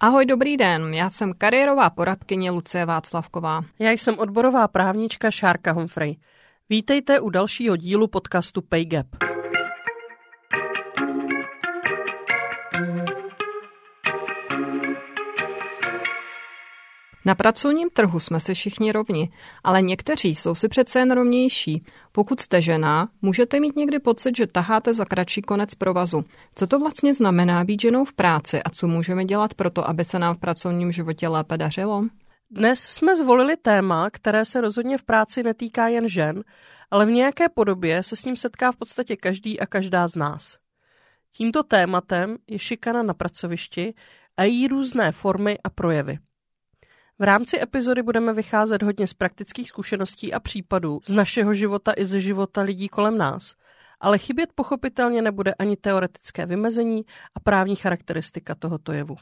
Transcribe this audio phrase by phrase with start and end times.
[0.00, 3.62] Ahoj, dobrý den, já jsem kariérová poradkyně Lucie Václavková.
[3.78, 6.16] Já jsem odborová právnička Šárka Humphrey.
[6.70, 9.06] Vítejte u dalšího dílu podcastu PayGap.
[17.24, 19.30] Na pracovním trhu jsme si všichni rovni,
[19.64, 21.84] ale někteří jsou si přece jen rovnější.
[22.12, 26.24] Pokud jste žena, můžete mít někdy pocit, že taháte za kratší konec provazu.
[26.54, 30.04] Co to vlastně znamená být ženou v práci a co můžeme dělat pro to, aby
[30.04, 32.04] se nám v pracovním životě lépe dařilo?
[32.50, 36.44] Dnes jsme zvolili téma, které se rozhodně v práci netýká jen žen,
[36.90, 40.58] ale v nějaké podobě se s ním setká v podstatě každý a každá z nás.
[41.32, 43.94] Tímto tématem je šikana na pracovišti
[44.36, 46.18] a její různé formy a projevy.
[47.18, 52.04] V rámci epizody budeme vycházet hodně z praktických zkušeností a případů z našeho života i
[52.04, 53.54] ze života lidí kolem nás.
[54.00, 57.02] Ale chybět pochopitelně nebude ani teoretické vymezení
[57.34, 59.16] a právní charakteristika tohoto jevu.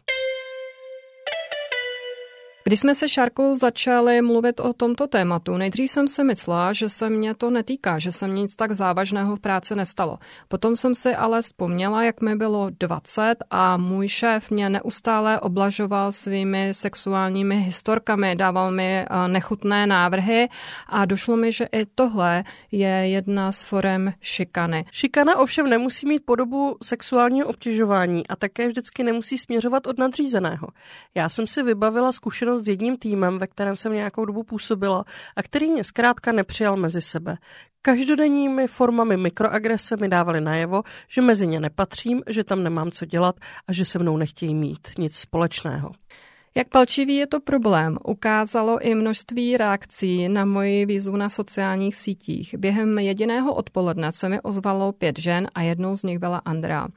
[2.67, 7.11] Když jsme se Šárkou začali mluvit o tomto tématu, nejdřív jsem si myslela, že se
[7.11, 10.19] mě to netýká, že se mě nic tak závažného v práci nestalo.
[10.48, 16.12] Potom jsem si ale vzpomněla, jak mi bylo 20 a můj šéf mě neustále oblažoval
[16.12, 20.48] svými sexuálními historkami, dával mi eh, nechutné návrhy
[20.89, 24.85] a došlo mi, že i tohle je jedna z forem šikany.
[24.92, 30.69] Šikana ovšem nemusí mít podobu sexuálního obtěžování a také vždycky nemusí směřovat od nadřízeného.
[31.15, 35.05] Já jsem si vybavila zkušenost zkušenost s jedním týmem, ve kterém jsem nějakou dobu působila
[35.36, 37.36] a který mě zkrátka nepřijal mezi sebe.
[37.83, 43.36] Každodenními formami mikroagrese mi dávali najevo, že mezi ně nepatřím, že tam nemám co dělat
[43.68, 45.90] a že se mnou nechtějí mít nic společného.
[46.56, 52.55] Jak palčivý je to problém, ukázalo i množství reakcí na moji výzvu na sociálních sítích.
[52.58, 56.89] Během jediného odpoledne se mi ozvalo pět žen a jednou z nich byla Andrea.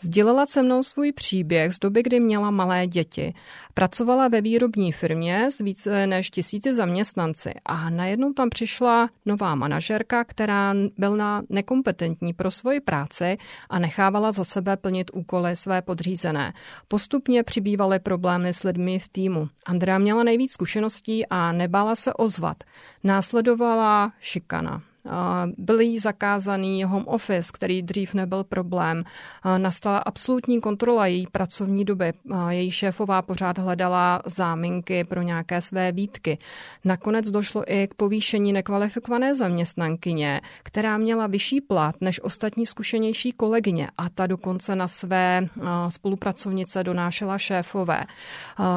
[0.00, 3.34] Sdílela se mnou svůj příběh z doby, kdy měla malé děti.
[3.74, 10.24] Pracovala ve výrobní firmě s více než tisíci zaměstnanci a najednou tam přišla nová manažerka,
[10.24, 13.38] která byla nekompetentní pro svoji práci
[13.70, 16.52] a nechávala za sebe plnit úkoly své podřízené.
[16.88, 19.48] Postupně přibývaly problémy s lidmi v týmu.
[19.66, 22.56] Andrea měla nejvíc zkušeností a nebála se ozvat.
[23.04, 24.82] Následovala šikana.
[25.58, 29.04] Byl jí zakázaný home office, který dřív nebyl problém.
[29.58, 32.12] Nastala absolutní kontrola její pracovní doby.
[32.48, 36.38] Její šéfová pořád hledala záminky pro nějaké své výtky.
[36.84, 43.88] Nakonec došlo i k povýšení nekvalifikované zaměstnankyně, která měla vyšší plat než ostatní zkušenější kolegyně
[43.98, 45.48] a ta dokonce na své
[45.88, 48.04] spolupracovnice donášela šéfové.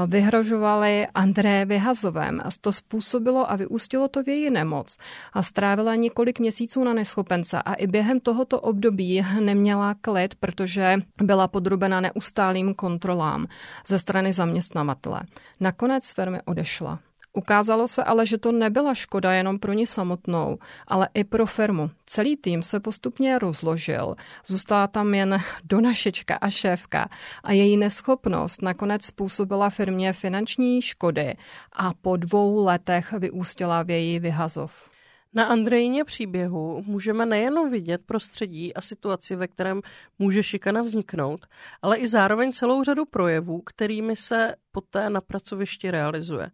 [0.08, 2.42] Vyhrožovali André vyhazovém.
[2.62, 4.98] To způsobilo a vyústilo to v její nemoc.
[5.34, 10.98] A strávila několik několik měsíců na neschopence a i během tohoto období neměla klid, protože
[11.22, 13.48] byla podrobena neustálým kontrolám
[13.88, 15.22] ze strany zaměstnavatele.
[15.60, 17.00] Nakonec firmy odešla.
[17.34, 20.58] Ukázalo se ale, že to nebyla škoda jenom pro ní samotnou,
[20.88, 21.90] ale i pro firmu.
[22.06, 24.16] Celý tým se postupně rozložil.
[24.46, 27.10] Zůstala tam jen donašečka a šéfka
[27.44, 31.36] a její neschopnost nakonec způsobila firmě finanční škody
[31.74, 34.89] a po dvou letech vyústila v její vyhazov.
[35.34, 39.82] Na Andrejně příběhu můžeme nejenom vidět prostředí a situaci, ve kterém
[40.20, 41.46] může šikana vzniknout,
[41.82, 46.52] ale i zároveň celou řadu projevů, kterými se poté na pracovišti realizuje.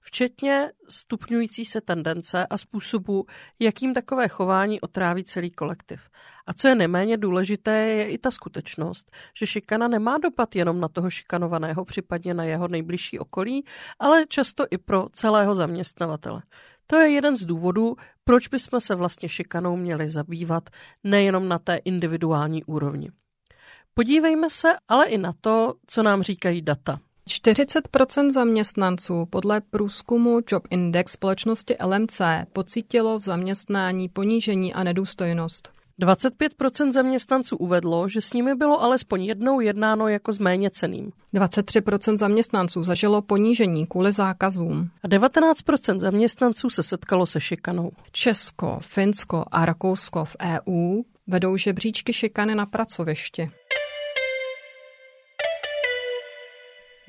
[0.00, 3.26] Včetně stupňující se tendence a způsobu,
[3.58, 6.00] jakým takové chování otráví celý kolektiv.
[6.46, 10.88] A co je neméně důležité, je i ta skutečnost, že šikana nemá dopad jenom na
[10.88, 13.64] toho šikanovaného, případně na jeho nejbližší okolí,
[13.98, 16.42] ale často i pro celého zaměstnavatele.
[16.86, 20.70] To je jeden z důvodů, proč bychom se vlastně šikanou měli zabývat
[21.04, 23.10] nejenom na té individuální úrovni.
[23.94, 27.00] Podívejme se ale i na to, co nám říkají data.
[27.28, 32.20] 40% zaměstnanců podle průzkumu Job Index společnosti LMC
[32.52, 35.72] pocítilo v zaměstnání ponížení a nedůstojnost.
[36.00, 41.12] 25% zaměstnanců uvedlo, že s nimi bylo alespoň jednou jednáno jako s méně ceným.
[41.34, 44.90] 23% zaměstnanců zažilo ponížení kvůli zákazům.
[45.02, 47.92] A 19% zaměstnanců se setkalo se šikanou.
[48.12, 53.50] Česko, Finsko a Rakousko v EU vedou žebříčky šikany na pracovišti.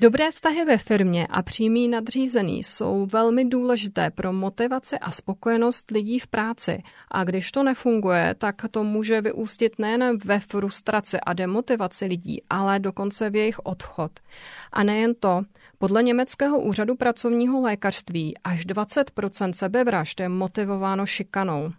[0.00, 6.18] Dobré vztahy ve firmě a přímý nadřízený jsou velmi důležité pro motivaci a spokojenost lidí
[6.18, 6.82] v práci.
[7.10, 12.78] A když to nefunguje, tak to může vyústit nejen ve frustraci a demotivaci lidí, ale
[12.78, 14.12] dokonce v jejich odchod.
[14.72, 15.42] A nejen to,
[15.78, 19.10] podle Německého úřadu pracovního lékařství až 20
[19.50, 21.72] sebevražd je motivováno šikanou.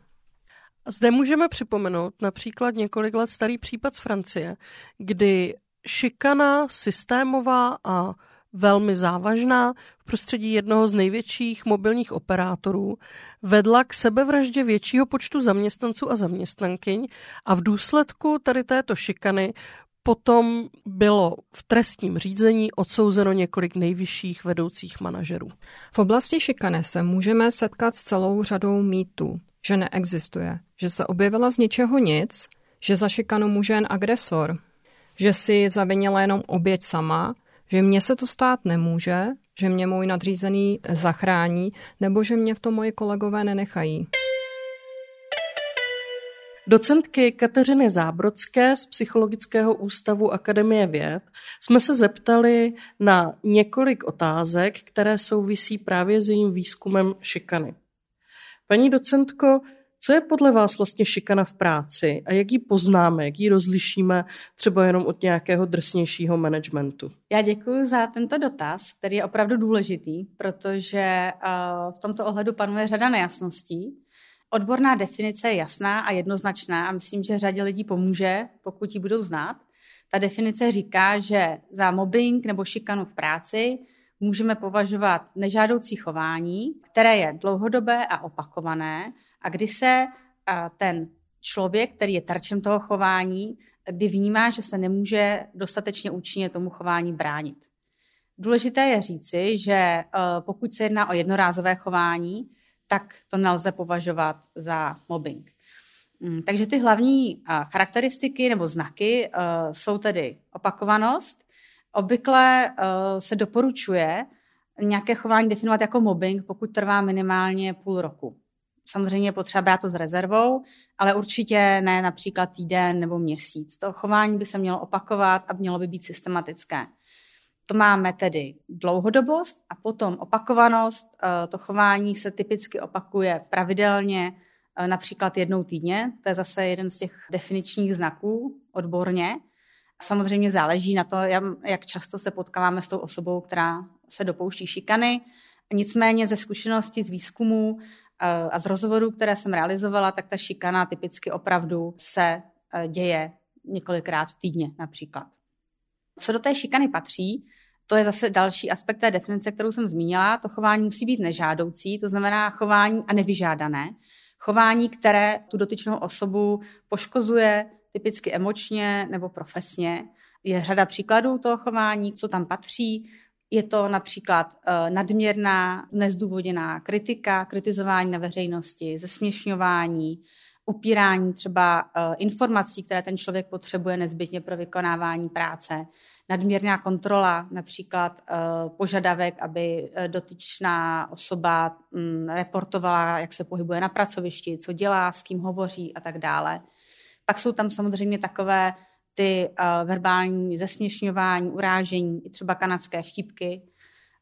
[0.88, 4.58] Zde můžeme připomenout například několik let starý případ z Francie,
[4.98, 5.56] kdy
[5.88, 8.14] šikana systémová a
[8.54, 12.98] velmi závažná v prostředí jednoho z největších mobilních operátorů
[13.42, 17.08] vedla k sebevraždě většího počtu zaměstnanců a zaměstnankyň
[17.46, 19.54] a v důsledku tady této šikany
[20.04, 25.48] potom bylo v trestním řízení odsouzeno několik nejvyšších vedoucích manažerů.
[25.94, 31.50] V oblasti šikany se můžeme setkat s celou řadou mýtů, že neexistuje, že se objevila
[31.50, 32.48] z ničeho nic,
[32.80, 34.58] že za šikanu může jen agresor,
[35.20, 37.36] že si zavinila jenom oběť sama,
[37.68, 39.28] že mně se to stát nemůže,
[39.60, 44.08] že mě můj nadřízený zachrání, nebo že mě v tom moji kolegové nenechají.
[46.70, 51.24] Docentky Kateřiny Zábrodské z Psychologického ústavu Akademie věd
[51.62, 57.76] jsme se zeptali na několik otázek, které souvisí právě s jejím výzkumem šikany.
[58.68, 59.60] Paní docentko,
[60.00, 64.26] co je podle vás vlastně šikana v práci a jak ji poznáme, jak ji rozlišíme
[64.56, 67.12] třeba jenom od nějakého drsnějšího managementu?
[67.32, 71.32] Já děkuji za tento dotaz, který je opravdu důležitý, protože eh,
[71.92, 73.98] v tomto ohledu panuje řada nejasností.
[74.50, 79.22] Odborná definice je jasná a jednoznačná a myslím, že řadě lidí pomůže, pokud ji budou
[79.22, 79.58] znát.
[80.12, 83.80] Ta definice říká, že za mobbing nebo šikanu v práci
[84.20, 90.08] můžeme považovat nežádoucí chování, které je dlouhodobé a opakované a kdy se
[90.78, 91.10] ten
[91.42, 93.58] člověk, který je terčem toho chování,
[93.92, 97.58] kdy vnímá, že se nemůže dostatečně účinně tomu chování bránit.
[98.38, 100.06] Důležité je říci, že e,
[100.40, 102.50] pokud se jedná o jednorázové chování,
[102.88, 105.52] tak to nelze považovat za mobbing.
[106.20, 109.30] Mm, takže ty hlavní charakteristiky nebo znaky e,
[109.72, 111.44] jsou tedy opakovanost.
[111.92, 112.72] Obvykle e,
[113.22, 114.26] se doporučuje
[114.82, 118.38] nějaké chování definovat jako mobbing, pokud trvá minimálně půl roku.
[118.90, 120.64] Samozřejmě potřeba brát to s rezervou,
[120.98, 123.78] ale určitě ne například týden nebo měsíc.
[123.78, 126.88] To chování by se mělo opakovat a mělo by být systematické.
[127.66, 131.08] To máme tedy dlouhodobost a potom opakovanost.
[131.24, 134.34] Eh, to chování se typicky opakuje pravidelně,
[134.78, 136.12] eh, například jednou týdně.
[136.24, 139.36] To je zase jeden z těch definičních znaků odborně.
[140.02, 141.16] Samozřejmě záleží na to,
[141.66, 145.22] jak často se potkáváme s tou osobou, která se dopouští šikany.
[145.74, 147.80] Nicméně ze zkušenosti z výzkumu
[148.20, 152.42] a z rozhovorů, které jsem realizovala, tak ta šikana typicky opravdu se
[152.74, 153.32] eh, děje
[153.66, 155.28] několikrát týdně například.
[156.20, 157.46] Co do té šikany patří,
[157.88, 160.38] to je zase další aspekt té definice, kterou jsem zmínila.
[160.38, 163.90] To chování musí být nežádoucí, to znamená chování a nevyžádané.
[164.40, 170.08] Chování, které tu dotyčnou osobu poškozuje typicky emočně nebo profesně.
[170.44, 173.10] Je řada příkladů toho chování, co tam patří.
[173.52, 180.24] Je to například uh, nadměrná, nezdůvodněná kritika, kritizování na veřejnosti, zesměšňování,
[180.66, 185.86] upírání třeba uh, informací, které ten člověk potřebuje nezbytně pro vykonávání práce,
[186.30, 194.58] nadměrná kontrola, například uh, požadavek, aby dotyčná osoba um, reportovala, jak se pohybuje na pracovišti,
[194.58, 196.62] co dělá, s kým hovoří a tak dále.
[197.26, 198.74] Pak jsou tam samozřejmě takové
[199.18, 203.62] ty uh, verbální zesměšňování, urážení, i třeba kanadské vtipky,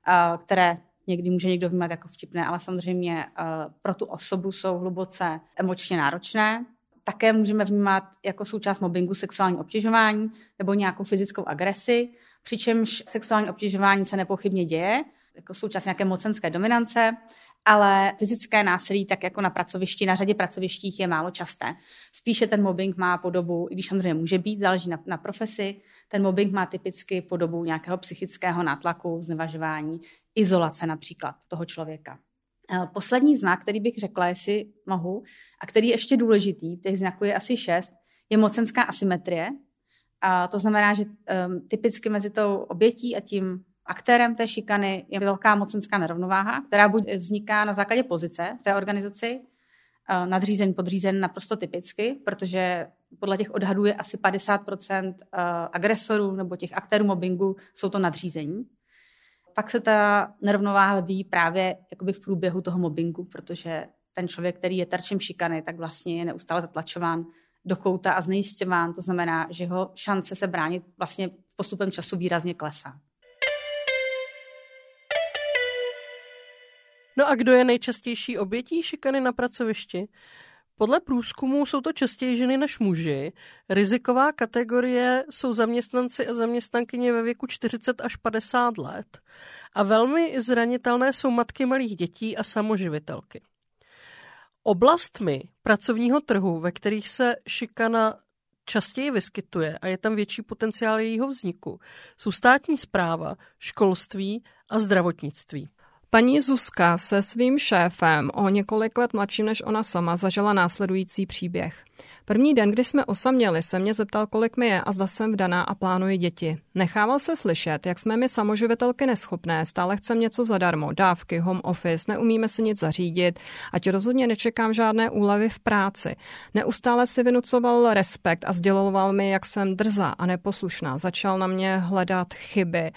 [0.07, 0.75] uh, které
[1.07, 5.97] někdy může někdo vnímat jako vtipné, ale samozřejmě uh, pro tu osobu jsou hluboce emočně
[5.97, 6.65] náročné.
[7.03, 12.09] Také můžeme vnímat jako součást mobbingu sexuální obtěžování nebo nějakou fyzickou agresi,
[12.43, 15.03] přičemž sexuální obtěžování se nepochybně děje,
[15.35, 17.17] jako součást nějaké mocenské dominance,
[17.65, 21.75] ale fyzické násilí, tak jako na pracovišti, na řadě pracovištích je málo časté.
[22.13, 26.23] Spíše ten mobbing má podobu, i když samozřejmě může být, záleží na, na profesi, ten
[26.23, 30.01] mobbing má typicky podobu nějakého psychického nátlaku, znevažování,
[30.35, 32.19] izolace například toho člověka.
[32.71, 35.23] Eh, poslední znak, který bych řekla, jestli mohu,
[35.61, 37.93] a který je ještě důležitý, těch znaků je asi šest,
[38.29, 39.49] je mocenská asymetrie.
[40.21, 45.19] A to znamená, že um, typicky mezi tou obětí a tím aktérem té šikany je
[45.19, 49.41] velká mocenská nerovnováha, která buď vzniká na základě pozice v té organizaci,
[50.09, 52.87] eh, nadřízen, podřízen naprosto typicky, protože
[53.19, 55.41] podle těch odhadů je asi 50% eh,
[55.73, 58.65] agresorů nebo těch aktérů mobbingu jsou to nadřízení.
[59.55, 64.77] Pak se ta nerovnováha ví právě jakoby v průběhu toho mobbingu, protože ten člověk, který
[64.77, 67.25] je terčem šikany, tak vlastně je neustále zatlačován
[67.65, 68.93] do kouta a znejistěván.
[68.93, 72.99] To znamená, že jeho šance se bránit vlastně postupem času výrazně klesá.
[77.17, 80.07] No a kdo je nejčastější obětí šikany na pracovišti?
[80.77, 83.33] Podle průzkumu jsou to častěji ženy než muži.
[83.69, 89.19] Riziková kategorie jsou zaměstnanci a zaměstnankyně ve věku 40 až 50 let.
[89.73, 93.41] A velmi zranitelné jsou matky malých dětí a samoživitelky.
[94.63, 98.19] Oblastmi pracovního trhu, ve kterých se šikana
[98.65, 101.79] častěji vyskytuje a je tam větší potenciál jejího vzniku,
[102.17, 105.69] jsou státní zpráva, školství a zdravotnictví.
[106.09, 111.85] Paní Zuzka se svým šéfem o několik let mladším než ona sama zažila následující příběh.
[112.25, 115.63] První den, kdy jsme osaměli, se mě zeptal, kolik mi je a zda jsem vdaná
[115.63, 116.57] a plánuji děti.
[116.75, 122.11] Nechával se slyšet, jak jsme my samoživitelky neschopné, stále chcem něco zadarmo, dávky, home office,
[122.11, 123.39] neumíme si nic zařídit,
[123.71, 126.15] ať rozhodně nečekám žádné úlevy v práci.
[126.53, 130.97] Neustále si vynucoval respekt a sděloval mi, jak jsem drzá a neposlušná.
[130.97, 132.91] Začal na mě hledat chyby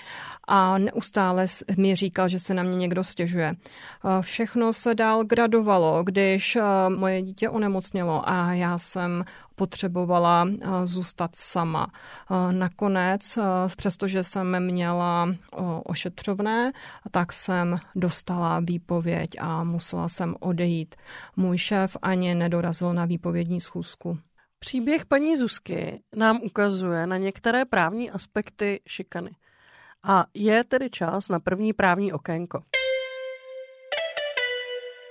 [0.49, 3.55] a neustále mi říkal, že se na mě někdo stěžuje.
[4.21, 6.59] Všechno se dál gradovalo, když
[6.97, 11.87] moje dítě onemocnělo a já jsem potřebovala eh, zůstat sama.
[11.91, 13.43] Eh, nakonec, eh,
[13.77, 15.35] přestože jsem měla
[15.85, 16.73] ošetřovné,
[17.11, 20.95] tak jsem dostala výpověď a musela jsem odejít.
[21.37, 24.19] Můj šéf ani nedorazil na výpovědní schůzku.
[24.59, 29.31] Příběh paní Zuzky nám ukazuje na některé právní aspekty šikany.
[30.03, 32.63] A je tedy čas na první právní okénko.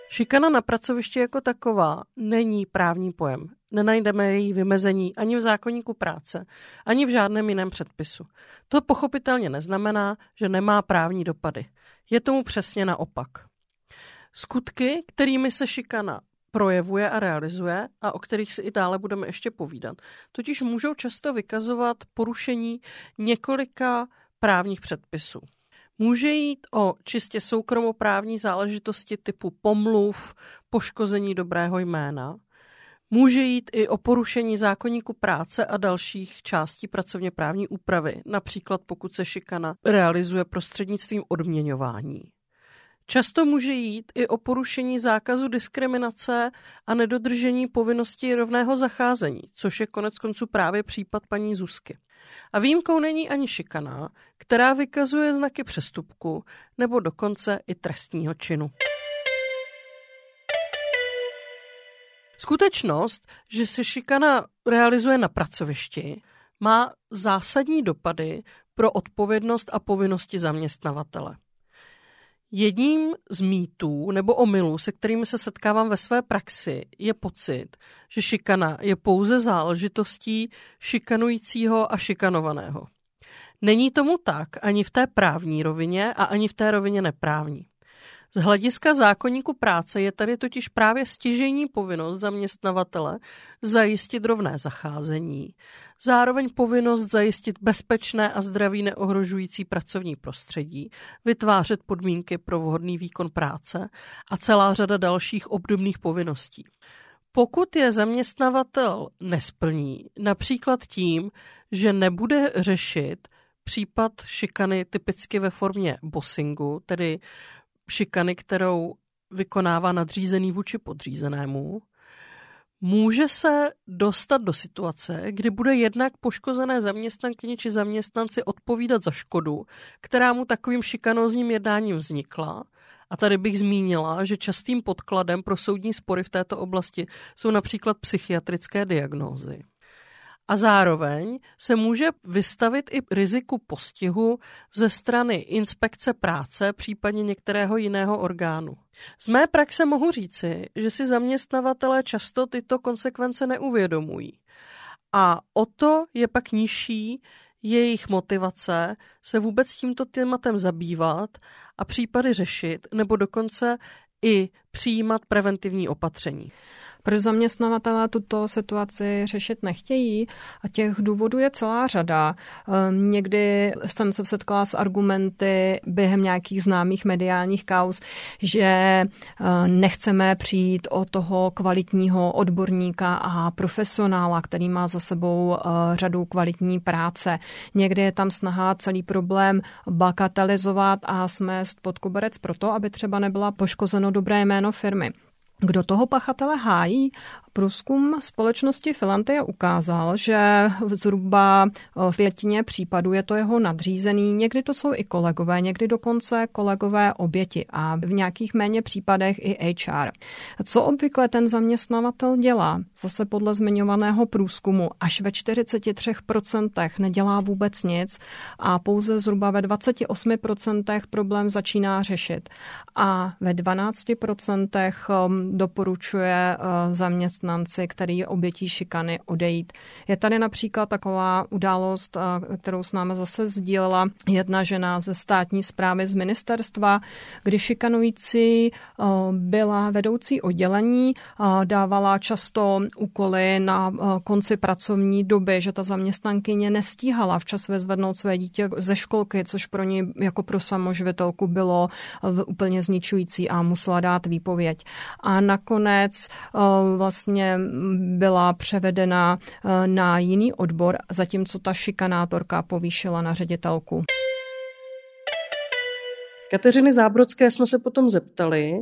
[0.09, 3.56] Šikana na pracovišti jako taková není právní pojem.
[3.71, 6.45] Nenajdeme její vymezení ani v zákonníku práce,
[6.85, 8.25] ani v žádném jiném předpisu.
[8.67, 11.65] To pochopitelně neznamená, že nemá právní dopady.
[12.09, 13.27] Je tomu přesně naopak.
[14.33, 16.21] Skutky, kterými se šikana
[16.51, 21.33] projevuje a realizuje a o kterých si i dále budeme ještě povídat, totiž můžou často
[21.33, 22.81] vykazovat porušení
[23.17, 24.07] několika
[24.39, 25.39] právních předpisů.
[25.97, 30.33] Může jít o čistě soukromoprávní záležitosti typu pomluv,
[30.69, 32.35] poškození dobrého jména.
[33.09, 39.13] Může jít i o porušení zákonníku práce a dalších částí pracovně právní úpravy, například pokud
[39.13, 42.21] se šikana realizuje prostřednictvím odměňování.
[43.05, 46.51] Často může jít i o porušení zákazu diskriminace
[46.87, 51.97] a nedodržení povinnosti rovného zacházení, což je konec konců právě případ paní Zuzky.
[52.53, 56.43] A výjimkou není ani šikana, která vykazuje znaky přestupku
[56.77, 58.71] nebo dokonce i trestního činu.
[62.37, 66.21] Skutečnost, že se šikana realizuje na pracovišti,
[66.59, 68.43] má zásadní dopady
[68.75, 71.37] pro odpovědnost a povinnosti zaměstnavatele.
[72.51, 77.77] Jedním z mýtů nebo omylů, se kterými se setkávám ve své praxi, je pocit,
[78.09, 82.87] že šikana je pouze záležitostí šikanujícího a šikanovaného.
[83.61, 87.65] Není tomu tak ani v té právní rovině a ani v té rovině neprávní.
[88.35, 93.19] Z hlediska zákonníku práce je tady totiž právě stěžení povinnost zaměstnavatele
[93.61, 95.49] zajistit rovné zacházení,
[96.01, 100.89] zároveň povinnost zajistit bezpečné a zdraví neohrožující pracovní prostředí,
[101.25, 103.89] vytvářet podmínky pro vhodný výkon práce
[104.31, 106.63] a celá řada dalších obdobných povinností.
[107.31, 111.31] Pokud je zaměstnavatel nesplní, například tím,
[111.71, 113.27] že nebude řešit
[113.63, 117.19] případ šikany typicky ve formě bossingu, tedy
[117.91, 118.93] šikany, kterou
[119.31, 121.81] vykonává nadřízený vůči podřízenému,
[122.81, 129.65] může se dostat do situace, kdy bude jednak poškozené zaměstnankyni či zaměstnanci odpovídat za škodu,
[130.01, 132.63] která mu takovým šikanózním jednáním vznikla.
[133.09, 137.97] A tady bych zmínila, že častým podkladem pro soudní spory v této oblasti jsou například
[137.97, 139.63] psychiatrické diagnózy
[140.47, 144.39] a zároveň se může vystavit i riziku postihu
[144.75, 148.77] ze strany inspekce práce, případně některého jiného orgánu.
[149.19, 154.39] Z mé praxe mohu říci, že si zaměstnavatelé často tyto konsekvence neuvědomují.
[155.13, 157.21] A o to je pak nižší
[157.61, 161.37] jejich motivace se vůbec tímto tématem zabývat
[161.77, 163.77] a případy řešit, nebo dokonce
[164.21, 166.51] i přijímat preventivní opatření.
[167.07, 170.27] Proč zaměstnavatele tuto situaci řešit nechtějí?
[170.63, 172.35] A těch důvodů je celá řada.
[172.67, 177.99] Ehm, někdy jsem se setkala s argumenty během nějakých známých mediálních kauz,
[178.41, 179.07] že eh,
[179.67, 186.79] nechceme přijít o toho kvalitního odborníka a profesionála, který má za sebou eh, řadu kvalitní
[186.79, 187.39] práce.
[187.75, 193.51] Někdy je tam snaha celý problém bagatelizovat a smést pod koberec proto, aby třeba nebyla
[193.51, 195.11] poškozeno dobré jméno firmy.
[195.59, 197.11] Kdo toho pachatele hájí?
[197.57, 201.67] Průzkum společnosti Filantia ukázal, že zhruba
[202.11, 207.13] v pětině případů je to jeho nadřízený, někdy to jsou i kolegové, někdy dokonce kolegové
[207.13, 210.11] oběti a v nějakých méně případech i HR.
[210.63, 212.81] Co obvykle ten zaměstnavatel dělá?
[212.99, 218.17] Zase podle zmiňovaného průzkumu až ve 43% nedělá vůbec nic
[218.59, 222.49] a pouze zhruba ve 28% problém začíná řešit.
[222.95, 224.91] A ve 12%
[225.25, 226.93] um, doporučuje uh,
[227.47, 229.73] zaměstnanci, který je obětí šikany, odejít.
[230.07, 235.63] Je tady například taková událost, uh, kterou s námi zase sdílela jedna žena ze státní
[235.63, 236.99] zprávy z ministerstva,
[237.43, 241.13] kdy šikanující uh, byla vedoucí oddělení,
[241.63, 243.91] dávala často úkoly na
[244.23, 249.83] konci pracovní doby, že ta zaměstnankyně nestíhala včas vezvednout své dítě ze školky, což pro
[249.83, 251.89] ní jako pro samoživitelku bylo
[252.47, 254.83] úplně zničující a musela dát výpověď.
[255.19, 256.27] A nakonec
[256.97, 257.36] vlastně
[258.17, 259.39] byla převedena
[259.85, 264.03] na jiný odbor, zatímco ta šikanátorka povýšila na ředitelku.
[266.51, 268.73] Kateřiny Zábrodské jsme se potom zeptali,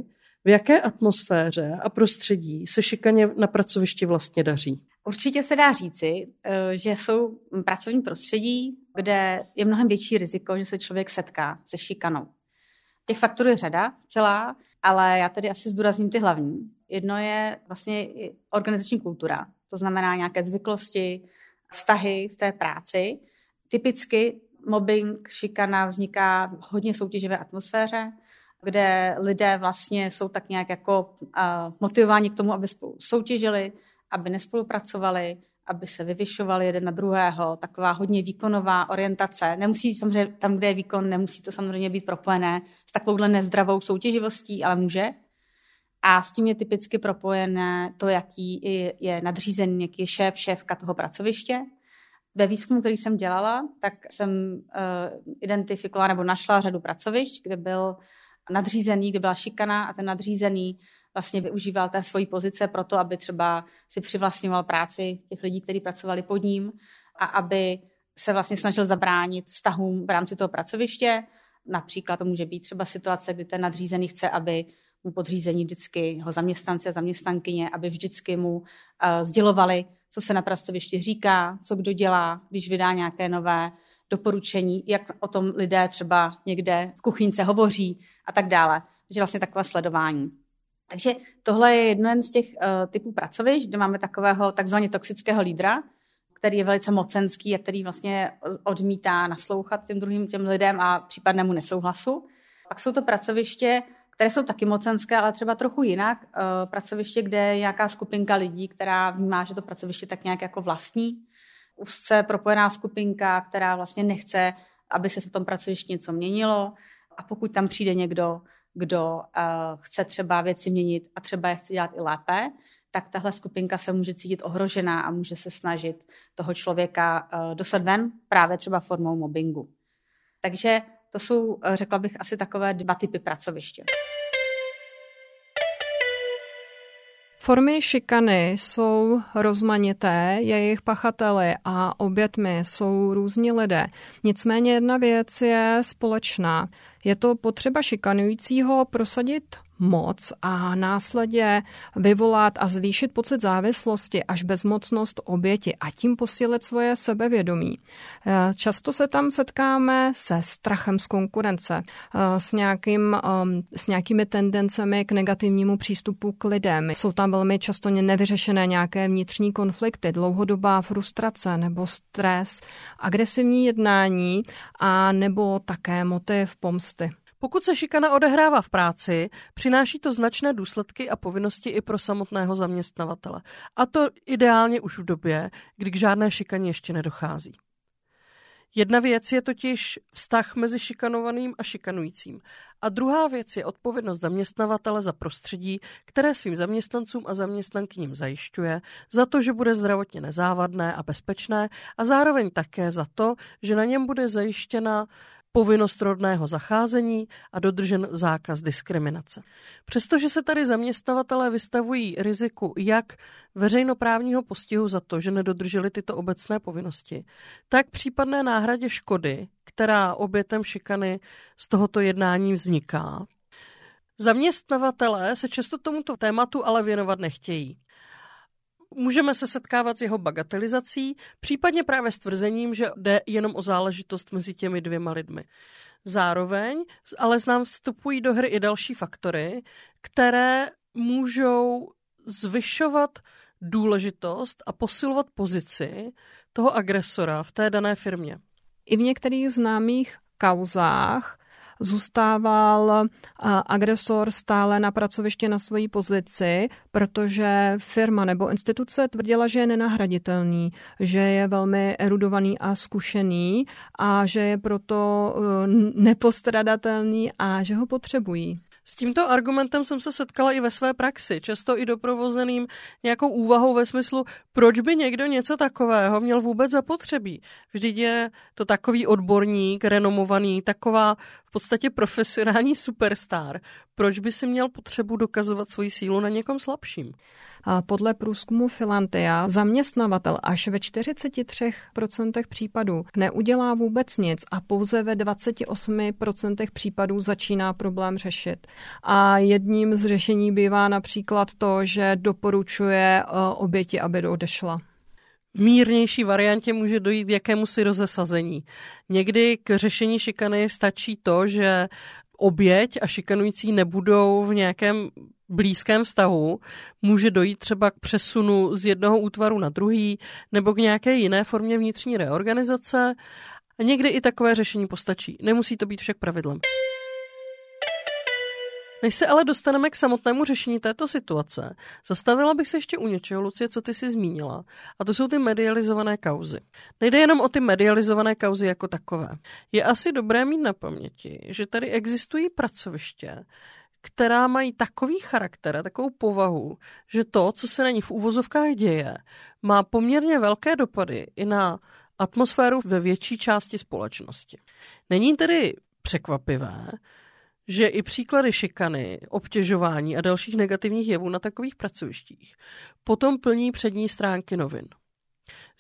[0.46, 4.82] v jaké atmosféře a prostředí se šikaně na pracovišti vlastně daří?
[5.04, 10.66] Určitě se dá říci, eh, že jsou pracovní prostředí, kde je mnohem větší riziko, že
[10.66, 12.28] se člověk setká se šikanou.
[13.06, 16.72] Těch faktorů je řada celá, ale já tady asi zdůrazním ty hlavní.
[16.89, 18.08] Jedno je vlastně
[18.51, 21.22] organizační kultura, to znamená nějaké zvyklosti,
[21.72, 23.20] vztahy v té práci.
[23.68, 28.12] Typicky mobbing, šikana vzniká v hodně soutěživé atmosféře,
[28.63, 31.30] kde lidé vlastně jsou tak nějak jako uh,
[31.80, 33.74] motivováni k tomu, aby spolu soutěžili,
[34.12, 39.55] aby nespolupracovali, aby se vyvyšovali jeden na druhého, taková hodně výkonová orientace.
[39.55, 44.63] Nemusí samozřejmě tam, kde je výkon, nemusí to samozřejmě být propojené s takovouhle nezdravou soutěživostí,
[44.63, 45.10] ale může.
[46.01, 48.62] A s tím je typicky propojené to, jaký
[49.00, 51.60] je nadřízený, jaký je šéf, šéfka toho pracoviště.
[52.36, 57.95] Ve výzkumu, který jsem dělala, tak jsem uh, identifikovala nebo našla řadu pracovišť, kde byl
[58.51, 60.79] nadřízený, kde byla šikana a ten nadřízený
[61.15, 65.80] vlastně využíval té svojí pozice pro to, aby třeba si přivlastňoval práci těch lidí, kteří
[65.80, 66.71] pracovali pod ním
[67.19, 67.80] a aby
[68.17, 71.23] se vlastně snažil zabránit vztahům v rámci toho pracoviště.
[71.65, 74.65] Například to může být třeba situace, kdy ten nadřízený chce, aby
[75.04, 78.63] mu podřízení vždycky jeho zaměstnanci a zaměstnankyně, aby vždycky mu uh,
[79.21, 83.71] sdělovali, co se na pracovišti říká, co kdo dělá, když vydá nějaké nové
[84.10, 88.82] doporučení, jak o tom lidé třeba někde v kuchyňce hovoří a tak dále.
[89.08, 90.32] Takže vlastně takové sledování.
[90.88, 95.84] Takže tohle je jeden z těch uh, typů pracovišť, kde máme takového takzvaně toxického lídra,
[96.34, 98.32] který je velice mocenský a který vlastně
[98.63, 102.28] odmítá naslouchat těm druhým těm lidem a případnému nesouhlasu.
[102.69, 106.17] Pak jsou to pracoviště, které jsou taky mocenské, ale třeba trochu jinak.
[106.24, 110.62] Uh, pracoviště, kde je nějaká skupinka lidí, která vnímá, že to pracoviště tak nějak jako
[110.62, 111.17] vlastní.
[111.76, 114.54] Úzce propojená skupinka, která vlastně nechce,
[114.89, 116.74] aby se v tom pracovišti něco měnilo.
[117.17, 118.41] A pokud tam přijde někdo,
[118.76, 119.22] kdo uh,
[119.80, 122.52] chce třeba věci měnit a třeba je chce dělat i lépe,
[122.92, 127.82] tak tahle skupinka se může cítit ohrožená a může se snažit toho člověka uh, dostat
[127.82, 129.70] ven právě třeba formou mobbingu.
[130.42, 133.84] Takže to jsou, řekla bych, asi takové dva typy pracoviště.
[137.40, 143.88] Formy šikany jsou rozmanité, jejich pachateli a obětmi jsou různí lidé.
[144.24, 146.70] Nicméně jedna věc je společná.
[147.06, 151.63] Je to potřeba šikanujícího prosadit moc a následně
[151.96, 157.80] vyvolat a zvýšit pocit závislosti až bezmocnost oběti a tím posílit svoje sebevědomí.
[158.26, 161.84] Eh, často se tam setkáme se strachem z konkurence,
[162.15, 166.91] eh, s, nějakým, ehm, s nějakými tendencemi k negativnímu přístupu k lidem.
[166.91, 172.62] Jsou tam velmi často nevyřešené nějaké vnitřní konflikty, dlouhodobá frustrace nebo stres,
[173.00, 174.44] agresivní jednání
[174.80, 176.94] a nebo také motiv pomsty.
[177.39, 182.55] Pokud se šikana odehrává v práci, přináší to značné důsledky a povinnosti i pro samotného
[182.55, 183.41] zaměstnavatele.
[183.75, 187.55] A to ideálně už v době, kdy k žádné šikaně ještě nedochází.
[188.75, 192.41] Jedna věc je totiž vztah mezi šikanovaným a šikanujícím.
[192.81, 198.81] A druhá věc je odpovědnost zaměstnavatele za prostředí, které svým zaměstnancům a zaměstnankyním zajišťuje,
[199.12, 203.86] za to, že bude zdravotně nezávadné a bezpečné a zároveň také za to, že na
[203.86, 205.08] něm bude zajištěna
[205.56, 209.41] povinnost rodného zacházení a dodržen zákaz diskriminace.
[209.86, 213.06] Přestože se tady zaměstnavatelé vystavují riziku jak
[213.56, 217.26] veřejnoprávního postihu za to, že nedodrželi tyto obecné povinnosti,
[217.70, 221.20] tak případné náhradě škody, která obětem šikany
[221.58, 223.26] z tohoto jednání vzniká.
[224.18, 227.78] Zaměstnavatelé se často tomuto tématu ale věnovat nechtějí.
[228.95, 234.31] Můžeme se setkávat s jeho bagatelizací, případně právě s tvrzením, že jde jenom o záležitost
[234.31, 235.43] mezi těmi dvěma lidmi.
[236.05, 236.84] Zároveň
[237.17, 239.62] ale znám vstupují do hry i další faktory,
[240.01, 241.91] které můžou
[242.25, 243.19] zvyšovat
[243.62, 246.12] důležitost a posilovat pozici
[246.53, 248.38] toho agresora v té dané firmě.
[248.86, 251.39] I v některých známých kauzách
[251.80, 253.06] zůstával
[253.66, 260.72] agresor stále na pracovišti na svojí pozici, protože firma nebo instituce tvrdila, že je nenahraditelný,
[261.00, 263.66] že je velmi erudovaný a zkušený
[264.00, 265.68] a že je proto e,
[266.02, 268.60] nepostradatelný a že ho potřebují.
[268.88, 272.68] S tímto argumentem jsem se setkala i ve své praxi, často i doprovozeným
[273.04, 277.42] nějakou úvahou ve smyslu, proč by někdo něco takového měl vůbec zapotřebí.
[277.74, 281.16] Vždyť je to takový odborník, renomovaný, taková
[281.56, 283.60] podstatě profesionální superstar.
[283.96, 287.12] Proč by si měl potřebu dokazovat svoji sílu na někom slabším?
[287.86, 296.68] Podle průzkumu Filantia zaměstnavatel až ve 43% případů neudělá vůbec nic a pouze ve 28%
[296.74, 298.68] případů začíná problém řešit.
[299.04, 304.78] A jedním z řešení bývá například to, že doporučuje e, oběti, aby odešla
[305.58, 308.63] mírnější variantě může dojít k jakému si rozesazení.
[309.10, 311.88] Někdy k řešení šikany stačí to, že
[312.38, 315.10] oběť a šikanující nebudou v nějakém
[315.50, 316.60] blízkém vztahu,
[317.02, 320.20] může dojít třeba k přesunu z jednoho útvaru na druhý
[320.52, 323.13] nebo k nějaké jiné formě vnitřní reorganizace
[323.80, 325.38] a někdy i takové řešení postačí.
[325.41, 326.60] Nemusí to být však pravidlem.
[329.06, 331.76] Než se ale dostaneme k samotnému řešení této situace,
[332.08, 334.63] zastavila bych se ještě u něčeho, Lucie, co ty si zmínila,
[335.00, 336.60] a to jsou ty medializované kauzy.
[337.02, 339.30] Nejde jenom o ty medializované kauzy jako takové.
[339.72, 343.46] Je asi dobré mít na paměti, že tady existují pracoviště,
[344.02, 348.76] která mají takový charakter a takovou povahu, že to, co se na ní v úvozovkách
[348.76, 349.18] děje,
[349.62, 351.80] má poměrně velké dopady i na
[352.20, 354.58] atmosféru ve větší části společnosti.
[355.10, 356.91] Není tedy překvapivé,
[357.67, 362.56] že i příklady šikany, obtěžování a dalších negativních jevů na takových pracovištích
[363.04, 364.88] potom plní přední stránky novin.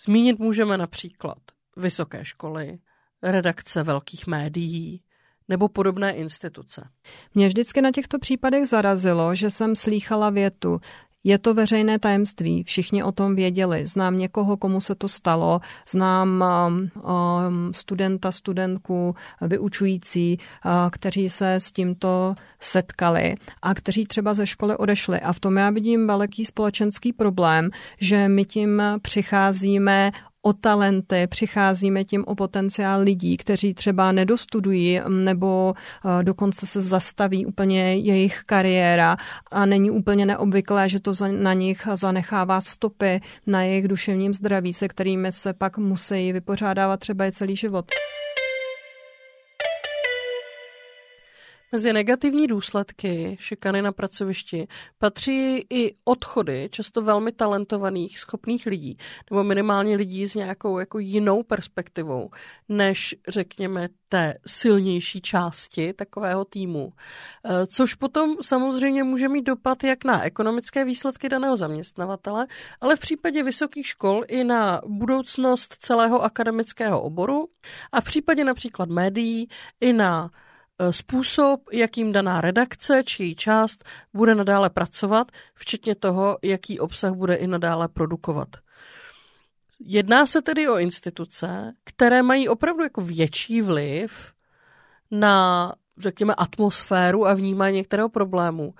[0.05, 1.37] Zmínit můžeme například
[1.77, 2.79] vysoké školy,
[3.21, 5.01] redakce velkých médií,
[5.47, 6.89] nebo podobné instituce.
[7.33, 10.79] Mě vždycky na těchto případech zarazilo, že jsem slýchala větu,
[11.25, 13.87] je to veřejné tajemství, všichni o tom věděli.
[13.87, 21.53] Znám někoho, komu se to stalo, znám um, um, studenta, studentku, vyučující, uh, kteří se
[21.53, 25.19] s tímto setkali a kteří třeba ze školy odešli.
[25.19, 30.11] A v tom já vidím velký společenský problém, že my tím přicházíme
[30.45, 37.45] o talenty, přicházíme tím o potenciál lidí, kteří třeba nedostudují nebo eh, dokonce se zastaví
[37.45, 39.17] úplně jejich kariéra
[39.51, 44.87] a není úplně neobvyklé, že to na nich zanechává stopy na jejich duševním zdraví, se
[44.87, 47.85] kterými se pak musí vypořádávat třeba i celý život.
[51.75, 58.97] Mezi negativní důsledky šikany na pracovišti patří i odchody často velmi talentovaných, schopných lidí,
[59.31, 62.29] nebo minimálně lidí s nějakou jako jinou perspektivou,
[62.69, 66.93] než řekněme té silnější části takového týmu.
[67.45, 72.47] Eh, což potom samozřejmě může mít dopad jak na ekonomické výsledky daného zaměstnavatele,
[72.81, 77.47] ale v případě vysokých škol i na budoucnost celého akademického oboru
[77.91, 79.47] a v případě například médií
[79.81, 80.31] i na
[80.91, 83.83] způsob, jakým daná redakce či její část
[84.13, 88.49] bude nadále pracovat, včetně toho, jaký obsah bude i nadále produkovat.
[89.79, 94.33] Jedná se tedy o instituce, které mají opravdu jako větší vliv
[95.11, 98.73] na, řekněme, atmosféru a vnímání některého problému,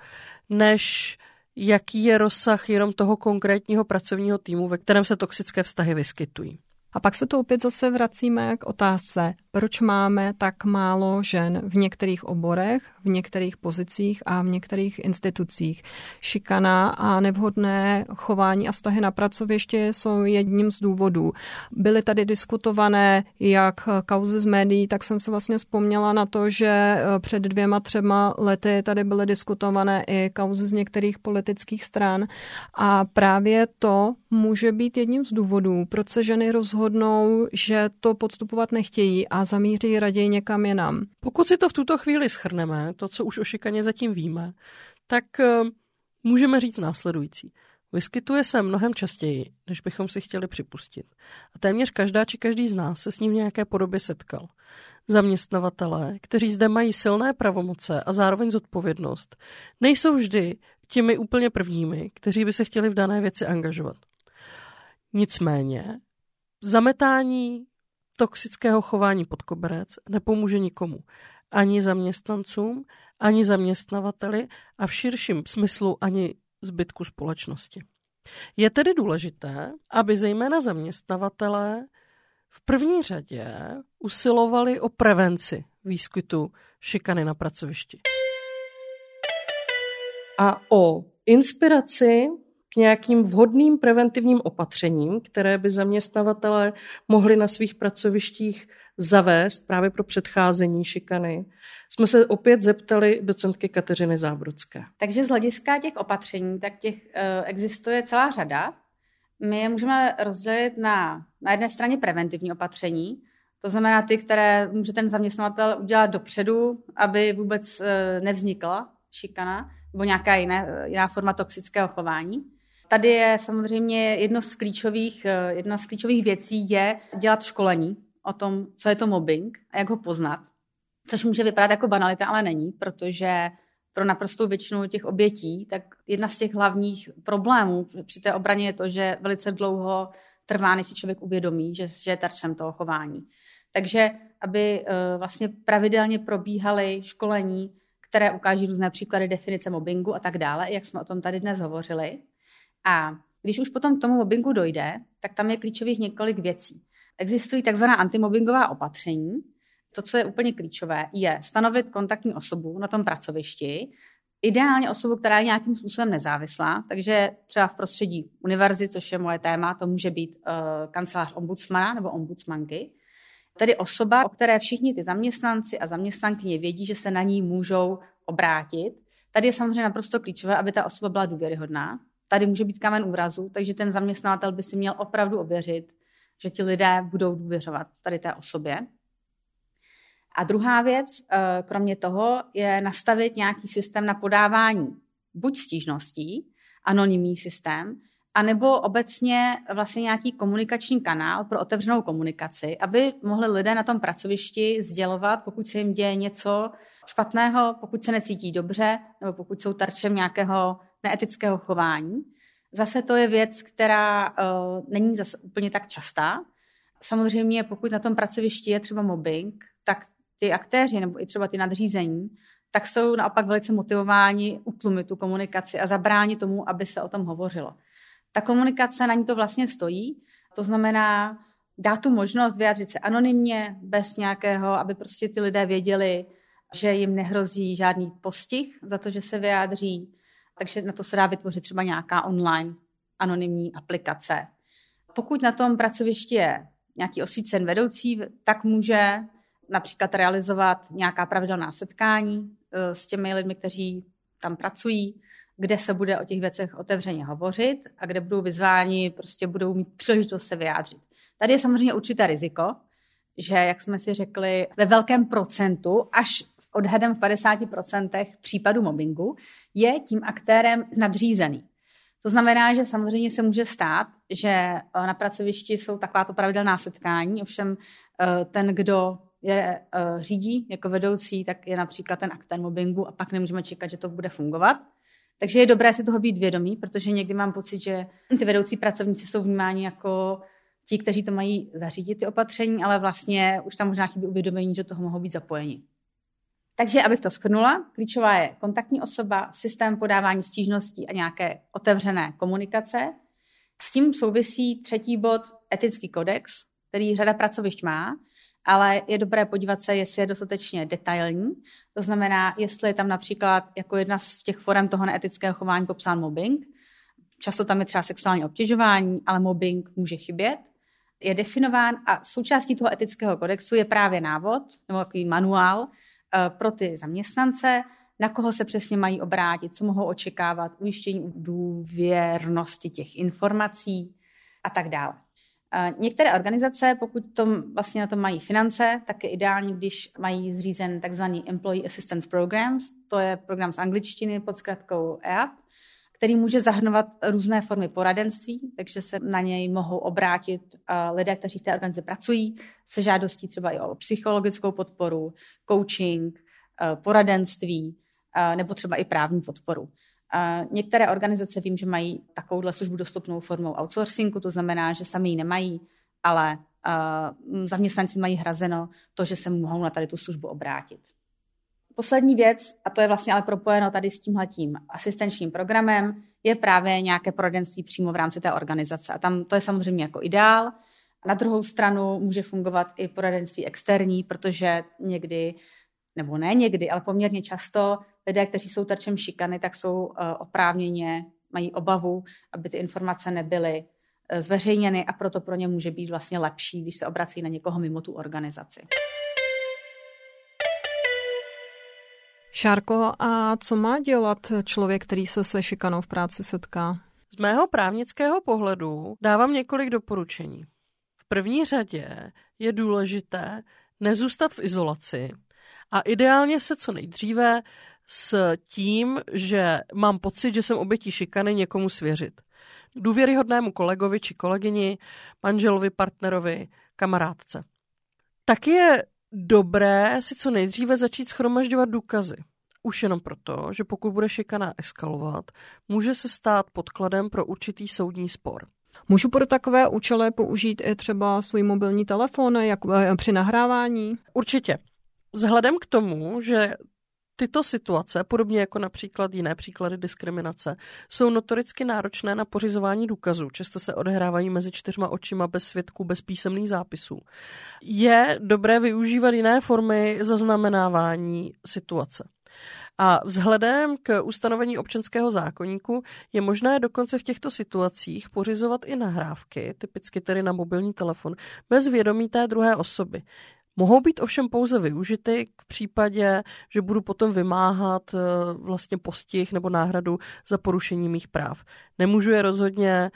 [0.48, 1.18] než
[1.56, 6.58] jaký je rozsah jenom toho konkrétního pracovního týmu, ve kterém se toxické vztahy vyskytují.
[6.92, 11.76] A pak se to opět zase vracíme k otázce, proč máme tak málo žen v
[11.76, 15.82] některých oborech, v některých pozicích a v některých institucích.
[16.20, 21.32] Šikana a nevhodné chování a vztahy na pracoviště jsou jedním z důvodů.
[21.72, 26.66] Byly tady diskutované jak kauzy z médií, tak jsem se vlastně vzpomněla na to, že
[26.68, 32.26] eh, před dvěma, třema lety tady byly diskutované i kauzy z některých politických stran
[32.74, 38.72] a právě to může být jedním z důvodů, proč se ženy rozhodnou, že to podstupovat
[38.72, 41.06] nechtějí a zamíří raději někam jinam.
[41.20, 44.52] Pokud si to v tuto chvíli schrneme, to, co už o šikaně zatím víme,
[45.06, 45.62] tak eh,
[46.22, 47.52] můžeme říct následující.
[47.92, 51.06] Vyskytuje se mnohem častěji, než bychom si chtěli připustit.
[51.54, 54.48] A téměř každá či každý z nás se s ním v nějaké podobě setkal.
[55.08, 59.36] Zaměstnavatelé, kteří zde mají silné pravomoce a zároveň zodpovědnost,
[59.80, 60.56] nejsou vždy
[60.88, 63.96] těmi úplně prvními, kteří by se chtěli v dané věci angažovat.
[65.12, 66.00] Nicméně
[66.62, 67.66] zametání
[68.16, 70.98] toxického chování pod koberec nepomůže nikomu.
[71.50, 72.84] Ani zaměstnancům,
[73.20, 74.48] ani zaměstnavateli
[74.78, 77.80] a v širším smyslu ani zbytku společnosti.
[78.56, 81.86] Je tedy důležité, aby zejména zaměstnavatelé
[82.50, 83.54] v první řadě
[83.98, 88.00] usilovali o prevenci výskytu šikany na pracovišti.
[90.38, 92.26] A o inspiraci
[92.76, 96.72] nějakým vhodným preventivním opatřením, které by zaměstnavatelé
[97.08, 101.44] mohli na svých pracovištích zavést právě pro předcházení šikany,
[101.88, 104.82] jsme se opět zeptali docentky Kateřiny Zábrodské.
[104.96, 107.00] Takže z hlediska těch opatření, tak těch uh,
[107.44, 108.74] existuje celá řada.
[109.40, 113.22] My je můžeme rozdělit na, na jedné straně preventivní opatření,
[113.60, 117.86] to znamená ty, které může ten zaměstnavatel udělat dopředu, aby vůbec uh,
[118.24, 122.55] nevznikla šikana nebo nějaká jiná, jiná forma toxického chování.
[122.88, 128.32] Tady je samozřejmě jedno z klíčových, eh, jedna z klíčových věcí je dělat školení o
[128.32, 130.40] tom, co je to mobbing a jak ho poznat.
[131.06, 133.50] Což může vypadat jako banalita, ale není, protože
[133.92, 138.72] pro naprostou většinu těch obětí, tak jedna z těch hlavních problémů při té obraně je
[138.72, 140.08] to, že velice dlouho
[140.46, 143.26] trvá, než si člověk uvědomí, že, že je terčem toho chování.
[143.72, 147.74] Takže aby uh, vlastně pravidelně probíhaly školení,
[148.10, 151.58] které ukáží různé příklady definice mobbingu a tak dále, jak jsme o tom tady dnes
[151.58, 152.18] hovořili.
[152.86, 156.82] A když už potom k tomu mobbingu dojde, tak tam je klíčových několik věcí.
[157.18, 159.32] Existují takzvaná antimobbingová opatření.
[159.94, 163.90] To, co je úplně klíčové, je stanovit kontaktní osobu na tom pracovišti,
[164.42, 169.38] ideálně osobu, která je nějakým způsobem nezávislá, takže třeba v prostředí univerzity, což je moje
[169.38, 170.52] téma, to může být uh,
[170.90, 172.90] kancelář ombudsmana nebo ombudsmanky,
[173.58, 177.98] tedy osoba, o které všichni ty zaměstnanci a zaměstnankyně vědí, že se na ní můžou
[178.24, 178.92] obrátit.
[179.30, 181.98] Tady je samozřejmě naprosto klíčové, aby ta osoba byla důvěryhodná.
[182.28, 185.92] Tady může být kamen úrazu, takže ten zaměstnatel by si měl opravdu ověřit,
[186.38, 188.86] že ti lidé budou důvěřovat tady té osobě.
[190.36, 194.96] A druhá věc, eh, kromě toho, je nastavit nějaký systém na podávání
[195.34, 196.46] buď stížností,
[196.84, 198.00] anonymní systém,
[198.34, 204.82] anebo obecně vlastně nějaký komunikační kanál pro otevřenou komunikaci, aby mohli lidé na tom pracovišti
[204.82, 206.70] sdělovat, pokud se jim děje něco
[207.06, 212.22] špatného, pokud se necítí dobře, nebo pokud jsou tarčem nějakého neetického chování.
[212.72, 216.38] Zase to je věc, která uh, není zase úplně tak častá.
[217.02, 220.06] Samozřejmě, pokud na tom pracovišti je třeba mobbing, tak
[220.40, 222.28] ty aktéři nebo i třeba ty nadřízení,
[222.70, 227.24] tak jsou naopak velice motivováni utlumit tu komunikaci a zabránit tomu, aby se o tom
[227.24, 227.74] hovořilo.
[228.32, 230.22] Ta komunikace na ní to vlastně stojí,
[230.54, 231.38] to znamená
[231.78, 236.26] dá tu možnost vyjádřit se anonymně, bez nějakého, aby prostě ty lidé věděli,
[236.74, 240.14] že jim nehrozí žádný postih za to, že se vyjádří.
[240.58, 242.74] Takže na to se dá vytvořit třeba nějaká online
[243.18, 244.46] anonymní aplikace.
[245.14, 246.66] Pokud na tom pracovišti je
[246.96, 249.18] nějaký osvícen vedoucí, tak může
[249.68, 254.04] například realizovat nějaká pravidelná setkání eh, s těmi lidmi, kteří
[254.42, 255.20] tam pracují,
[255.56, 259.88] kde se bude o těch věcech otevřeně hovořit a kde budou vyzváni, prostě budou mít
[259.96, 260.98] příležitost se vyjádřit.
[261.38, 262.76] Tady je samozřejmě určité riziko,
[263.38, 266.44] že, jak jsme si řekli, ve velkém procentu, až
[266.76, 269.36] odhadem v 50% případů mobbingu,
[269.74, 271.64] je tím aktérem nadřízený.
[272.22, 277.42] To znamená, že samozřejmě se může stát, že eh, na pracovišti jsou takováto pravidelná setkání,
[277.42, 277.76] ovšem
[278.20, 283.12] eh, ten, kdo je eh, řídí jako vedoucí, tak je například ten aktér mobbingu a
[283.12, 284.76] pak nemůžeme čekat, že to bude fungovat.
[285.38, 288.06] Takže je dobré si toho být vědomí, protože někdy mám pocit, že
[288.38, 290.40] ty vedoucí pracovníci jsou vnímáni jako
[290.88, 294.84] ti, kteří to mají zařídit, ty opatření, ale vlastně už tam možná chybí uvědomění, že
[294.84, 295.82] toho mohou být zapojeni.
[296.78, 303.14] Takže, abych to schrnula, klíčová je kontaktní osoba, systém podávání stížností a nějaké otevřené komunikace.
[303.82, 305.42] S tím souvisí třetí bod,
[305.74, 306.52] etický kodex,
[306.88, 308.16] který řada pracovišť má,
[308.64, 311.50] ale je dobré podívat se, jestli je dostatečně detailní.
[311.94, 316.20] To znamená, jestli je tam například jako jedna z těch forem toho neetického chování popsán
[316.20, 316.66] mobbing.
[317.38, 320.58] Často tam je třeba sexuální obtěžování, ale mobbing může chybět.
[321.20, 325.88] Je definován a součástí toho etického kodexu je právě návod nebo takový manuál,
[326.48, 327.82] pro ty zaměstnance,
[328.20, 334.14] na koho se přesně mají obrátit, co mohou očekávat, ujištění důvěrnosti těch informací
[334.64, 335.14] a tak dále.
[335.74, 340.52] Eh, některé organizace, pokud tom, vlastně na to mají finance, tak je ideální, když mají
[340.52, 345.50] zřízen takzvaný Employee Assistance Programs, to je program z angličtiny pod zkratkou EAP,
[346.16, 351.58] který může zahrnovat různé formy poradenství, takže se na něj mohou obrátit eh, lidé, kteří
[351.58, 355.34] v té organizaci pracují, se žádostí třeba i o psychologickou podporu,
[355.68, 356.40] coaching,
[356.82, 357.96] eh, poradenství
[358.36, 359.88] eh, nebo třeba i právní podporu.
[360.70, 365.36] Některé organizace vím, že mají takovouhle službu dostupnou formou outsourcingu, to znamená, že sami ji
[365.36, 365.80] nemají,
[366.22, 366.58] ale
[367.64, 371.00] zaměstnanci mají hrazeno to, že se mohou na tady tu službu obrátit.
[371.98, 377.02] Poslední věc, a to je vlastně ale propojeno tady s tímhletím asistenčním programem, je právě
[377.02, 379.12] nějaké poradenství přímo v rámci té organizace.
[379.12, 380.70] A tam to je samozřejmě jako ideál.
[381.26, 385.54] Na druhou stranu může fungovat i poradenství externí, protože někdy,
[386.16, 391.24] nebo ne někdy, ale poměrně často lidé, kteří jsou terčem šikany, tak jsou eh, oprávněně,
[391.52, 393.84] mají obavu, aby ty informace nebyly
[394.28, 397.80] eh, zveřejněny a proto pro ně může být vlastně lepší, když se obrací na někoho
[397.80, 398.80] mimo tu organizaci.
[402.56, 406.98] Šárko, a co má dělat člověk, který se se šikanou v práci setká?
[407.34, 410.64] Z mého právnického pohledu dávám několik doporučení.
[411.16, 413.62] V první řadě je důležité
[414.00, 415.30] nezůstat v izolaci
[415.90, 417.62] a ideálně se co nejdříve
[418.06, 422.40] s tím, že mám pocit, že jsem obětí šikany, někomu svěřit.
[422.94, 424.98] Důvěryhodnému kolegovi či kolegyni,
[425.42, 427.64] manželovi, partnerovi, kamarádce.
[428.44, 432.36] Tak je dobré si co nejdříve začít schromažďovat důkazy.
[432.82, 435.44] Už jenom proto, že pokud bude šikana eskalovat,
[435.88, 438.66] může se stát podkladem pro určitý soudní spor.
[439.08, 444.14] Můžu pro takové účely použít i třeba svůj mobilní telefon jak eh, při nahrávání?
[444.34, 444.78] Určitě.
[445.32, 446.74] Vzhledem k tomu, že
[447.36, 450.76] Tyto situace, podobně jako například jiné příklady diskriminace,
[451.08, 453.50] jsou notoricky náročné na pořizování důkazů.
[453.50, 457.20] Často se odehrávají mezi čtyřma očima bez svědků, bez písemných zápisů.
[457.82, 462.28] Je dobré využívat jiné formy zaznamenávání situace.
[462.98, 469.74] A vzhledem k ustanovení občanského zákonníku je možné dokonce v těchto situacích pořizovat i nahrávky,
[469.78, 471.34] typicky tedy na mobilní telefon,
[471.70, 473.22] bez vědomí té druhé osoby.
[473.76, 478.18] Mohou být ovšem pouze využity v případě, že budu potom vymáhat eh,
[478.52, 481.64] vlastně postih nebo náhradu za porušení mých práv.
[481.98, 483.10] Nemůžu je rozhodně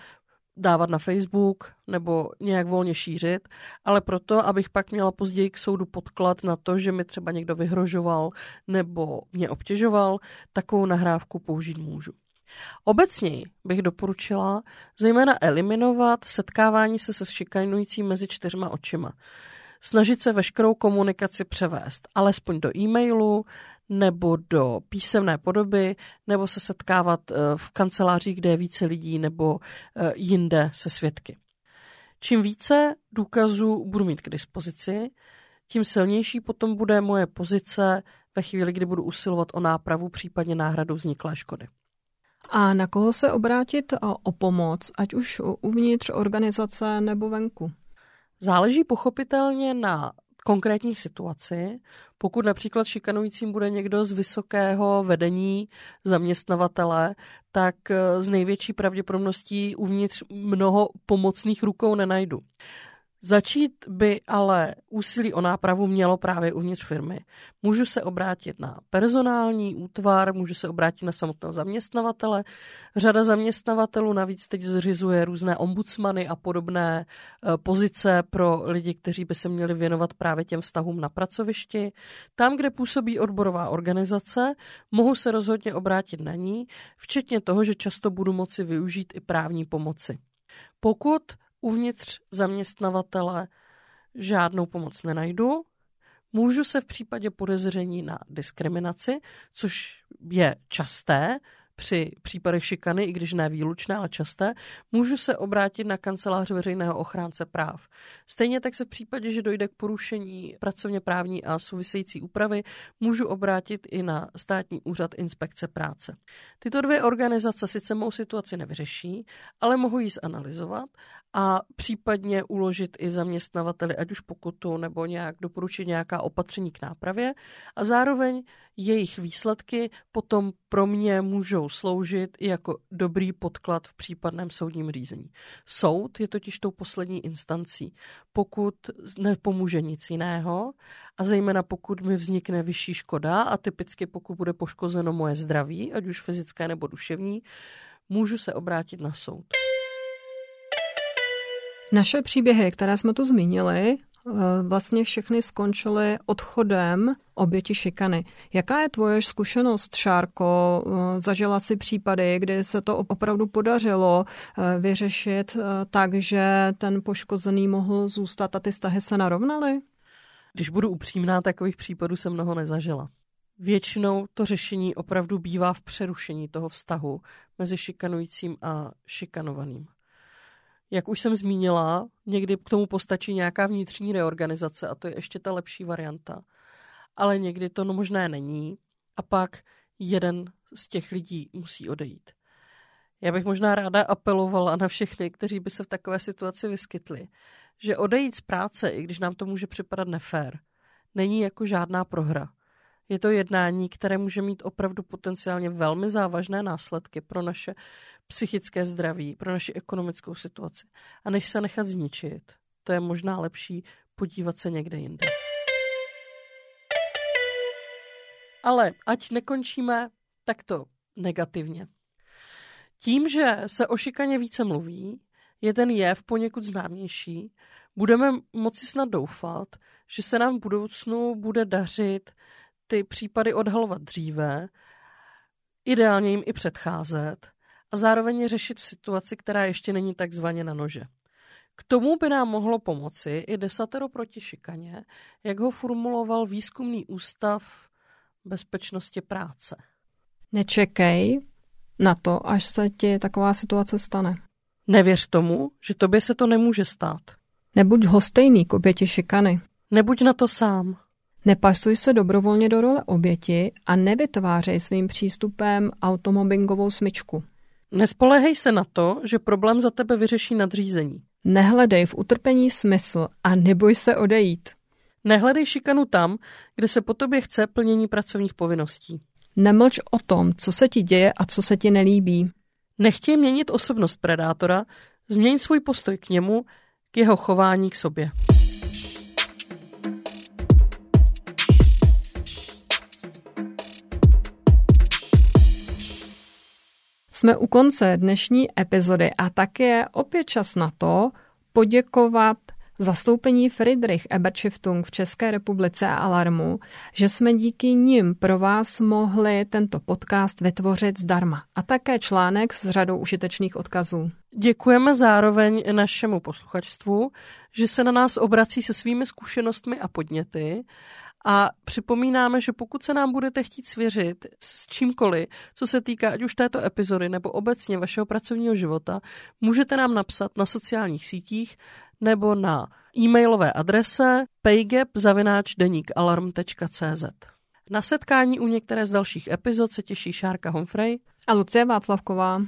[0.57, 3.49] dávat na Facebook nebo nějak volně šířit,
[3.85, 7.55] ale proto, abych pak měla později k soudu podklad na to, že mi třeba někdo
[7.55, 8.31] vyhrožoval
[8.67, 10.19] nebo mě obtěžoval,
[10.53, 12.13] takovou nahrávku použít můžu.
[12.85, 14.63] Obecněji bych doporučila
[15.01, 19.13] zejména eliminovat setkávání se se šikanujícím mezi čtyřma očima
[19.81, 23.45] snažit se veškerou komunikaci převést alespoň do e-mailu
[23.89, 29.59] nebo do písemné podoby, nebo se setkávat eh, v kancelářích, kde je více lidí, nebo
[29.97, 31.39] eh, jinde se svědky.
[32.21, 35.11] Čím více důkazů budu mít k dispozici,
[35.69, 38.03] tím silnější potom bude moje pozice
[38.37, 41.67] ve chvíli, kdy budu usilovat o nápravu, případně náhradu vzniklé škody.
[42.49, 47.73] A na koho se obrátit o pomoc, ať už uvnitř organizace nebo venku?
[48.41, 50.13] Záleží pochopitelně na
[50.45, 51.81] konkrétní situaci.
[52.19, 55.69] Pokud například šikanujícím bude někdo z vysokého vedení
[56.05, 57.15] zaměstnavatele,
[57.53, 57.75] tak
[58.19, 62.41] z největší pravděpodobností uvnitř mnoho pomocných rukou nenajdu.
[63.23, 67.21] Začít by ale úsilí o nápravu mělo právě uvnitř firmy.
[67.63, 72.45] Můžu se obrátit na personální útvar, můžu se obrátit na samotného zaměstnavatele.
[72.97, 79.35] Řada zaměstnavatelů navíc teď zřizuje různé ombudsmany a podobné e, pozice pro lidi, kteří by
[79.35, 81.93] se měli věnovat právě těm vztahům na pracovišti.
[82.35, 84.55] Tam, kde působí odborová organizace,
[84.91, 89.65] mohu se rozhodně obrátit na ní, včetně toho, že často budu moci využít i právní
[89.65, 90.19] pomoci.
[90.81, 91.23] Pokud
[91.61, 93.49] uvnitř zaměstnavatele
[94.15, 95.63] žádnou pomoc nenajdu.
[96.33, 99.21] Můžu se v případě podezření na diskriminaci,
[99.53, 101.39] což je časté,
[101.81, 104.53] při případech šikany, i když ne výlučné, ale časté,
[104.93, 107.89] můžu se obrátit na kancelář veřejného ochránce práv.
[108.27, 112.63] Stejně tak se v případě, že dojde k porušení pracovně právní a související úpravy,
[113.01, 116.17] můžu obrátit i na státní úřad inspekce práce.
[116.59, 119.27] Tyto dvě organizace sice mou situaci nevyřeší,
[119.61, 120.91] ale mohu ji zanalizovat
[121.33, 127.35] a případně uložit i zaměstnavateli, ať už pokutu nebo nějak doporučit nějaká opatření k nápravě
[127.77, 128.43] a zároveň
[128.77, 135.31] jejich výsledky potom pro mě můžou sloužit i jako dobrý podklad v případném soudním řízení.
[135.67, 137.95] Soud je totiž tou poslední instancí.
[138.33, 138.75] Pokud
[139.19, 140.73] nepomůže nic jiného
[141.19, 146.07] a zejména pokud mi vznikne vyšší škoda a typicky pokud bude poškozeno moje zdraví, ať
[146.07, 147.43] už fyzické nebo duševní,
[148.09, 149.45] můžu se obrátit na soud.
[151.93, 153.97] Naše příběhy, které jsme tu zmínili,
[154.69, 158.25] vlastně všechny skončily odchodem oběti šikany.
[158.53, 160.83] Jaká je tvoje zkušenost, Šárko?
[160.87, 165.57] Eh, zažila si případy, kdy se to opravdu podařilo eh, vyřešit
[165.91, 169.81] tak, že ten poškozený mohl zůstat a ty vztahy se narovnaly?
[170.53, 173.09] Když budu upřímná, takových případů jsem mnoho nezažila.
[173.59, 177.21] většinou to řešení opravdu bývá v přerušení toho vztahu
[177.59, 179.87] mezi šikanujícím a šikanovaným.
[180.91, 185.39] Jak už jsem zmínila, někdy k tomu postačí nějaká vnitřní reorganizace a to je ještě
[185.39, 186.43] ta lepší varianta.
[187.17, 188.79] Ale někdy to no možné není
[189.17, 189.63] a pak
[189.99, 192.31] jeden z těch lidí musí odejít.
[193.21, 197.29] Já bych možná ráda apelovala na všechny, kteří by se v takové situaci vyskytli,
[197.79, 200.59] že odejít z práce, i když nám to může připadat nefér,
[201.15, 202.49] není jako žádná prohra.
[203.09, 207.75] Je to jednání, které může mít opravdu potenciálně velmi závažné následky pro naše
[208.31, 210.87] psychické zdraví, pro naši ekonomickou situaci.
[211.25, 212.53] A než se nechat zničit,
[212.85, 215.27] to je možná lepší podívat se někde jinde.
[218.63, 220.09] Ale ať nekončíme
[220.45, 220.85] takto
[221.17, 221.89] negativně.
[222.99, 225.21] Tím, že se o šikaně více mluví,
[225.61, 227.53] je ten jev poněkud známější,
[227.97, 229.69] budeme moci snad doufat,
[230.09, 232.31] že se nám v budoucnu bude dařit
[232.87, 234.69] ty případy odhalovat dříve,
[235.85, 237.60] ideálně jim i předcházet
[237.93, 241.03] a zároveň řešit v situaci, která ještě není takzvaně na nože.
[241.77, 245.05] K tomu by nám mohlo pomoci i desatero proti šikaně,
[245.45, 247.89] jak ho formuloval výzkumný ústav
[248.45, 249.77] bezpečnosti práce.
[250.53, 251.41] Nečekej
[251.99, 254.37] na to, až se ti taková situace stane.
[254.87, 257.21] Nevěř tomu, že tobě se to nemůže stát.
[257.77, 259.61] Nebuď hostejný k oběti šikany.
[259.91, 260.97] Nebuď na to sám.
[261.45, 267.45] Nepasuj se dobrovolně do role oběti a nevytvářej svým přístupem automobbingovou smyčku.
[267.93, 271.23] Nespolehej se na to, že problém za tebe vyřeší nadřízení.
[271.45, 274.69] Nehledej v utrpení smysl a neboj se odejít.
[275.25, 276.39] Nehledej šikanu tam,
[276.77, 279.21] kde se po tobě chce plnění pracovních povinností.
[279.57, 282.51] Nemlč o tom, co se ti děje a co se ti nelíbí.
[282.99, 284.85] Nechtěj měnit osobnost predátora,
[285.29, 286.65] změň svůj postoj k němu,
[287.11, 288.31] k jeho chování k sobě.
[297.41, 301.31] Jsme u konce dnešní epizody a tak je opět čas na to
[301.73, 302.57] poděkovat
[302.99, 306.79] zastoupení Friedrich Ebertstiftung v České republice a Alarmu,
[307.15, 312.91] že jsme díky nim pro vás mohli tento podcast vytvořit zdarma a také článek s
[312.91, 314.31] řadou užitečných odkazů.
[314.59, 317.31] Děkujeme zároveň našemu posluchačstvu,
[317.73, 320.83] že se na nás obrací se svými zkušenostmi a podněty
[321.47, 326.43] a připomínáme, že pokud se nám budete chtít svěřit s čímkoliv, co se týká ať
[326.43, 329.21] už této epizody nebo obecně vašeho pracovního života,
[329.61, 331.77] můžete nám napsat na sociálních sítích
[332.21, 332.87] nebo na
[333.19, 337.25] e-mailové adrese paygap.deníkalarm.cz
[337.91, 342.63] Na setkání u některé z dalších epizod se těší Šárka Humphrey a Lucie Václavková.